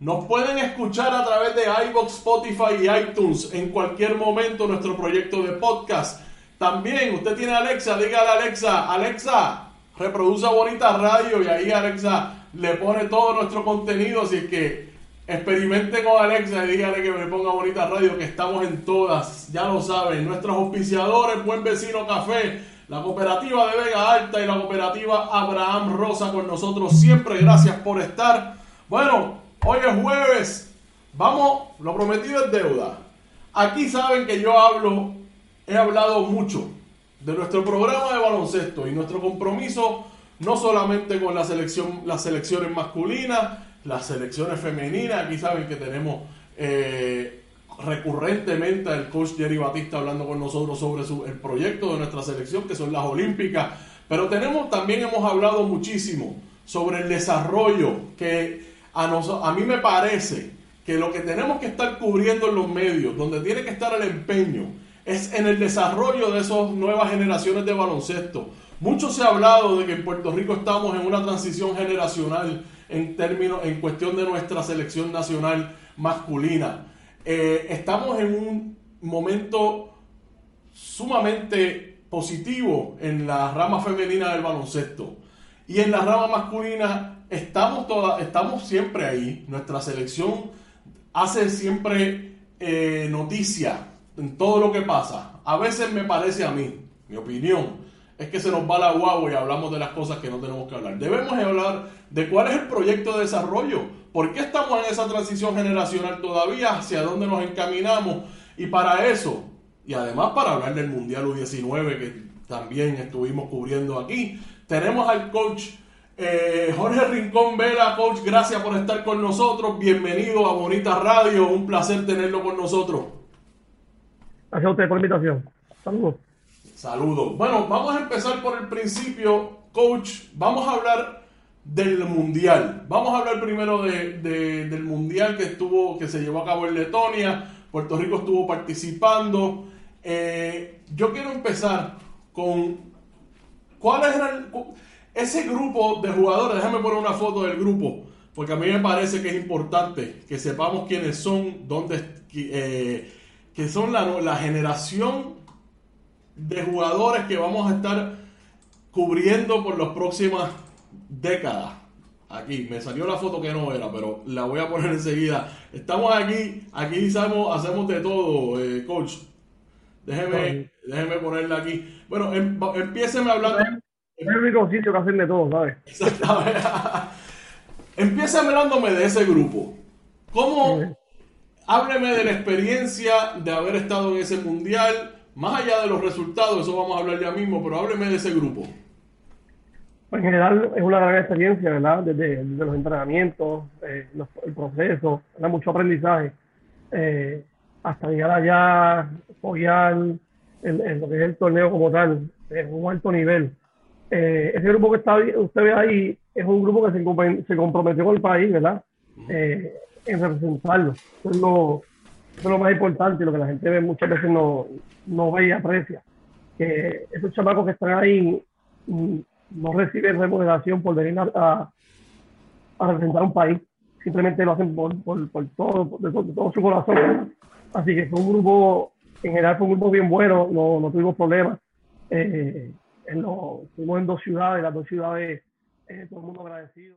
Nos 0.00 0.24
pueden 0.24 0.58
escuchar 0.58 1.14
a 1.14 1.24
través 1.24 1.54
de 1.54 1.62
iBox, 1.90 2.14
Spotify 2.14 2.82
y 2.82 2.90
iTunes 2.90 3.54
en 3.54 3.68
cualquier 3.68 4.16
momento 4.16 4.66
nuestro 4.66 4.96
proyecto 4.96 5.44
de 5.44 5.52
podcast. 5.52 6.20
También 6.58 7.14
usted 7.14 7.36
tiene 7.36 7.54
Alexa, 7.54 7.96
dígale 7.96 8.28
a 8.28 8.32
Alexa, 8.32 8.92
Alexa, 8.92 9.68
reproduce 9.96 10.48
Bonita 10.48 10.98
Radio 10.98 11.44
y 11.44 11.46
ahí 11.46 11.70
Alexa 11.70 12.48
le 12.54 12.74
pone 12.74 13.04
todo 13.04 13.34
nuestro 13.34 13.64
contenido, 13.64 14.22
así 14.22 14.48
que 14.48 14.93
experimente 15.26 16.04
con 16.04 16.22
Alexa 16.22 16.64
y 16.64 16.76
dígale 16.76 17.02
que 17.02 17.10
me 17.10 17.26
ponga 17.26 17.52
Bonita 17.52 17.86
Radio, 17.86 18.18
que 18.18 18.24
estamos 18.24 18.64
en 18.64 18.84
todas, 18.84 19.50
ya 19.50 19.64
lo 19.64 19.80
saben, 19.80 20.26
nuestros 20.26 20.54
auspiciadores, 20.54 21.44
Buen 21.44 21.64
Vecino 21.64 22.06
Café, 22.06 22.62
la 22.88 23.02
cooperativa 23.02 23.70
de 23.70 23.84
Vega 23.84 24.12
Alta 24.12 24.42
y 24.42 24.46
la 24.46 24.60
cooperativa 24.60 25.28
Abraham 25.32 25.96
Rosa 25.96 26.30
con 26.30 26.46
nosotros 26.46 26.98
siempre, 27.00 27.38
gracias 27.38 27.76
por 27.76 28.00
estar. 28.02 28.56
Bueno, 28.88 29.38
hoy 29.64 29.78
es 29.78 30.02
jueves, 30.02 30.74
vamos, 31.14 31.68
lo 31.80 31.94
prometido 31.94 32.44
es 32.44 32.52
deuda. 32.52 32.98
Aquí 33.54 33.88
saben 33.88 34.26
que 34.26 34.40
yo 34.40 34.58
hablo, 34.58 35.14
he 35.66 35.76
hablado 35.76 36.20
mucho 36.22 36.68
de 37.20 37.32
nuestro 37.32 37.64
programa 37.64 38.12
de 38.12 38.18
baloncesto 38.18 38.86
y 38.86 38.90
nuestro 38.92 39.22
compromiso 39.22 40.04
no 40.40 40.56
solamente 40.56 41.20
con 41.20 41.34
la 41.34 41.44
selección, 41.44 42.02
las 42.04 42.22
selecciones 42.22 42.70
masculinas, 42.70 43.63
las 43.84 44.06
selecciones 44.06 44.60
femeninas, 44.60 45.26
aquí 45.26 45.38
saben 45.38 45.68
que 45.68 45.76
tenemos 45.76 46.22
eh, 46.56 47.42
recurrentemente 47.84 48.88
al 48.88 49.08
coach 49.08 49.30
Jerry 49.36 49.58
Batista 49.58 49.98
hablando 49.98 50.26
con 50.26 50.40
nosotros 50.40 50.78
sobre 50.78 51.04
su, 51.04 51.24
el 51.24 51.34
proyecto 51.34 51.92
de 51.92 51.98
nuestra 51.98 52.22
selección, 52.22 52.64
que 52.64 52.74
son 52.74 52.92
las 52.92 53.04
olímpicas, 53.04 53.70
pero 54.08 54.28
tenemos 54.28 54.70
también 54.70 55.02
hemos 55.02 55.30
hablado 55.30 55.64
muchísimo 55.64 56.36
sobre 56.64 57.02
el 57.02 57.08
desarrollo 57.08 58.14
que 58.16 58.74
a, 58.94 59.06
nos, 59.06 59.28
a 59.28 59.52
mí 59.52 59.62
me 59.62 59.78
parece 59.78 60.52
que 60.86 60.94
lo 60.94 61.10
que 61.12 61.20
tenemos 61.20 61.58
que 61.58 61.66
estar 61.66 61.98
cubriendo 61.98 62.48
en 62.48 62.54
los 62.54 62.68
medios, 62.68 63.16
donde 63.16 63.40
tiene 63.40 63.62
que 63.62 63.70
estar 63.70 63.94
el 64.00 64.08
empeño, 64.08 64.66
es 65.04 65.32
en 65.34 65.46
el 65.46 65.58
desarrollo 65.58 66.30
de 66.30 66.40
esas 66.40 66.70
nuevas 66.70 67.10
generaciones 67.10 67.66
de 67.66 67.72
baloncesto. 67.72 68.48
Mucho 68.80 69.10
se 69.10 69.22
ha 69.22 69.28
hablado 69.28 69.78
de 69.78 69.86
que 69.86 69.92
en 69.92 70.04
Puerto 70.04 70.30
Rico 70.30 70.54
estamos 70.54 70.94
en 70.94 71.06
una 71.06 71.22
transición 71.22 71.76
generacional 71.76 72.64
en 72.88 73.16
términos, 73.16 73.60
en 73.64 73.80
cuestión 73.80 74.16
de 74.16 74.24
nuestra 74.24 74.62
selección 74.62 75.12
nacional 75.12 75.76
masculina. 75.96 76.86
Eh, 77.24 77.66
estamos 77.70 78.18
en 78.20 78.34
un 78.34 78.78
momento 79.00 79.94
sumamente 80.72 82.02
positivo 82.10 82.96
en 83.00 83.26
la 83.26 83.52
rama 83.52 83.80
femenina 83.80 84.32
del 84.32 84.42
baloncesto. 84.42 85.16
Y 85.66 85.80
en 85.80 85.90
la 85.90 86.00
rama 86.00 86.26
masculina 86.26 87.24
estamos, 87.30 87.86
toda, 87.86 88.20
estamos 88.20 88.66
siempre 88.66 89.06
ahí. 89.06 89.44
Nuestra 89.48 89.80
selección 89.80 90.50
hace 91.12 91.48
siempre 91.48 92.36
eh, 92.60 93.08
noticia 93.10 93.88
en 94.16 94.36
todo 94.36 94.60
lo 94.60 94.72
que 94.72 94.82
pasa. 94.82 95.40
A 95.44 95.56
veces 95.56 95.92
me 95.92 96.04
parece 96.04 96.44
a 96.44 96.50
mí, 96.50 96.74
mi 97.08 97.16
opinión, 97.16 97.78
es 98.18 98.28
que 98.28 98.38
se 98.38 98.50
nos 98.50 98.68
va 98.70 98.78
la 98.78 98.92
guagua 98.92 99.30
y 99.30 99.34
hablamos 99.34 99.72
de 99.72 99.78
las 99.78 99.90
cosas 99.90 100.18
que 100.18 100.30
no 100.30 100.38
tenemos 100.38 100.68
que 100.68 100.76
hablar. 100.76 100.98
Debemos 100.98 101.32
hablar 101.32 101.88
de 102.10 102.28
cuál 102.28 102.48
es 102.48 102.54
el 102.54 102.68
proyecto 102.68 103.14
de 103.14 103.20
desarrollo, 103.20 103.82
por 104.12 104.32
qué 104.32 104.40
estamos 104.40 104.84
en 104.84 104.92
esa 104.92 105.08
transición 105.08 105.54
generacional 105.56 106.20
todavía, 106.20 106.78
hacia 106.78 107.02
dónde 107.02 107.26
nos 107.26 107.42
encaminamos. 107.42 108.18
Y 108.56 108.66
para 108.66 109.06
eso, 109.06 109.44
y 109.84 109.94
además 109.94 110.30
para 110.34 110.52
hablar 110.52 110.74
del 110.74 110.90
Mundial 110.90 111.24
U19 111.26 111.98
que 111.98 112.22
también 112.46 112.94
estuvimos 112.96 113.48
cubriendo 113.50 113.98
aquí, 113.98 114.40
tenemos 114.66 115.08
al 115.08 115.30
coach 115.30 115.70
Eh, 116.16 116.72
Jorge 116.76 117.04
Rincón 117.06 117.56
Vela, 117.56 117.96
coach, 117.96 118.20
gracias 118.24 118.62
por 118.62 118.76
estar 118.76 119.02
con 119.02 119.20
nosotros. 119.20 119.80
Bienvenido 119.80 120.46
a 120.46 120.52
Bonita 120.52 121.00
Radio. 121.00 121.48
Un 121.48 121.66
placer 121.66 122.06
tenerlo 122.06 122.40
con 122.40 122.56
nosotros. 122.56 123.06
Gracias 124.48 124.68
a 124.68 124.70
usted 124.70 124.88
por 124.88 125.00
la 125.00 125.06
invitación. 125.06 125.50
Saludos. 125.82 126.14
Saludos. 126.74 127.36
Bueno, 127.38 127.68
vamos 127.68 127.94
a 127.94 128.00
empezar 128.00 128.42
por 128.42 128.60
el 128.60 128.68
principio. 128.68 129.58
Coach, 129.72 130.24
vamos 130.34 130.66
a 130.66 130.72
hablar 130.72 131.24
del 131.64 132.04
mundial. 132.04 132.84
Vamos 132.88 133.14
a 133.14 133.18
hablar 133.18 133.40
primero 133.40 133.82
de, 133.82 134.18
del 134.18 134.82
mundial 134.82 135.36
que 135.36 135.44
estuvo, 135.44 135.96
que 135.96 136.08
se 136.08 136.20
llevó 136.20 136.40
a 136.42 136.44
cabo 136.44 136.66
en 136.66 136.74
Letonia. 136.74 137.48
Puerto 137.70 137.96
Rico 137.96 138.18
estuvo 138.18 138.46
participando. 138.46 139.68
Eh, 140.02 140.80
yo 140.94 141.12
quiero 141.12 141.30
empezar 141.30 141.96
con 142.32 142.76
cuál 143.78 144.12
era 144.12 144.44
ese 145.14 145.44
grupo 145.44 146.00
de 146.02 146.10
jugadores. 146.10 146.56
Déjame 146.56 146.80
poner 146.80 146.98
una 146.98 147.12
foto 147.12 147.44
del 147.44 147.56
grupo, 147.56 148.02
porque 148.34 148.52
a 148.52 148.56
mí 148.56 148.66
me 148.66 148.80
parece 148.80 149.22
que 149.22 149.28
es 149.28 149.36
importante 149.36 150.24
que 150.28 150.40
sepamos 150.40 150.88
quiénes 150.88 151.18
son, 151.18 151.68
dónde, 151.68 152.04
eh, 152.34 153.12
que 153.54 153.68
son 153.68 153.92
la, 153.92 154.04
la 154.20 154.36
generación 154.36 155.43
de 156.36 156.62
jugadores 156.62 157.24
que 157.24 157.36
vamos 157.36 157.70
a 157.70 157.76
estar 157.76 158.16
cubriendo 158.90 159.62
por 159.62 159.78
las 159.78 159.88
próximas 159.88 160.50
décadas. 161.08 161.72
Aquí, 162.28 162.66
me 162.68 162.80
salió 162.80 163.06
la 163.06 163.16
foto 163.16 163.40
que 163.40 163.52
no 163.52 163.72
era, 163.72 163.90
pero 163.92 164.22
la 164.26 164.44
voy 164.44 164.58
a 164.60 164.68
poner 164.68 164.92
enseguida. 164.92 165.48
Estamos 165.72 166.12
aquí, 166.14 166.66
aquí 166.72 167.06
hacemos, 167.06 167.56
hacemos 167.56 167.86
de 167.86 168.00
todo, 168.00 168.60
eh, 168.60 168.84
coach. 168.84 169.14
Déjeme, 170.04 170.70
déjeme 170.86 171.16
ponerla 171.16 171.58
aquí. 171.58 172.02
Bueno, 172.08 172.32
em, 172.34 172.58
empiecen 172.74 173.28
hablando. 173.28 173.58
Es 174.16 174.28
el 174.28 174.36
único 174.36 174.68
sitio 174.70 174.92
que 174.92 174.98
hacen 174.98 175.18
de 175.18 175.26
todo, 175.26 175.50
¿sabes? 175.50 175.76
Exactamente. 175.86 176.60
empiecen 177.96 178.46
hablándome 178.46 178.92
de 178.92 179.04
ese 179.04 179.24
grupo. 179.24 179.74
¿Cómo? 180.32 180.96
Hábleme 181.66 182.08
de 182.08 182.24
la 182.24 182.32
experiencia 182.32 183.14
de 183.42 183.52
haber 183.52 183.76
estado 183.76 184.14
en 184.14 184.22
ese 184.22 184.38
mundial, 184.38 185.14
más 185.34 185.62
allá 185.62 185.82
de 185.82 185.88
los 185.88 186.00
resultados, 186.00 186.60
eso 186.60 186.76
vamos 186.76 186.96
a 186.96 187.00
hablar 187.00 187.20
ya 187.20 187.30
mismo, 187.32 187.62
pero 187.62 187.80
hábleme 187.80 188.06
de 188.06 188.16
ese 188.16 188.32
grupo. 188.34 188.62
Pues, 190.14 190.22
en 190.22 190.30
general 190.30 190.70
es 190.76 190.82
una 190.82 191.00
gran 191.00 191.16
experiencia, 191.16 191.70
¿verdad? 191.70 192.04
Desde, 192.04 192.44
los 192.44 192.72
entrenamientos, 192.72 193.64
eh, 193.82 194.06
el 194.46 194.52
proceso, 194.52 195.22
da 195.36 195.48
mucho 195.48 195.70
aprendizaje, 195.70 196.30
eh, 196.92 197.42
hasta 197.82 198.10
llegar 198.10 198.30
allá, 198.30 199.10
apoyar 199.28 199.92
en, 200.62 201.00
lo 201.00 201.08
que 201.08 201.16
es 201.16 201.22
el 201.22 201.36
torneo 201.36 201.68
como 201.68 201.90
tal, 201.90 202.30
es 202.48 202.66
un 202.70 202.92
alto 202.92 203.10
nivel. 203.10 203.50
Eh, 204.08 204.52
ese 204.54 204.68
grupo 204.68 204.92
que 204.92 204.98
está, 204.98 205.16
usted 205.16 205.62
ve 205.62 205.72
ahí 205.72 206.18
es 206.32 206.46
un 206.46 206.62
grupo 206.62 206.86
que 206.86 206.92
se, 206.92 207.42
se 207.48 207.56
comprometió 207.56 208.04
con 208.04 208.14
el 208.14 208.22
país, 208.22 208.52
¿verdad? 208.52 208.84
en 209.28 210.20
representarlo. 210.20 210.92
Eso 210.92 211.30
es, 211.30 211.36
lo, 211.38 211.82
es 212.36 212.44
lo 212.44 212.58
más 212.58 212.72
importante 212.72 213.24
lo 213.24 213.32
que 213.32 213.38
la 213.38 213.46
gente 213.46 213.68
ve 213.70 213.80
muchas 213.80 214.10
veces 214.10 214.30
no, 214.30 214.66
no 215.06 215.32
ve 215.32 215.48
y 215.48 215.52
aprecia. 215.52 216.02
Que 216.58 217.06
esos 217.12 217.32
chamacos 217.32 217.64
que 217.64 217.72
están 217.72 217.98
ahí 217.98 218.42
mm, 218.86 219.18
no 219.50 219.72
reciben 219.72 220.18
remuneración 220.18 220.82
por 220.82 220.94
venir 220.94 221.18
a, 221.18 221.70
a, 222.78 222.86
representar 222.86 223.22
un 223.22 223.32
país, 223.32 223.58
simplemente 224.02 224.44
lo 224.44 224.52
hacen 224.52 224.74
por, 224.74 224.96
por, 225.02 225.30
por 225.30 225.46
todo, 225.56 225.98
de, 225.98 226.12
todo 226.34 226.52
su 226.52 226.60
corazón. 226.60 227.34
Así 227.72 227.94
que 227.94 228.06
fue 228.06 228.20
un 228.20 228.32
grupo, 228.32 228.92
en 229.22 229.32
general 229.32 229.58
fue 229.58 229.66
un 229.66 229.72
grupo 229.74 229.90
bien 229.90 230.08
bueno, 230.08 230.48
no, 230.50 230.80
no 230.80 230.90
tuvimos 230.90 231.16
problemas. 231.16 231.58
Eh, 232.10 232.72
en 233.06 233.18
estuvimos 233.18 234.00
en 234.00 234.06
dos 234.06 234.20
ciudades, 234.22 234.62
las 234.62 234.74
dos 234.74 234.86
ciudades, 234.86 235.42
eh, 235.88 236.06
todo 236.08 236.20
el 236.20 236.26
mundo 236.26 236.42
agradecido. 236.42 236.96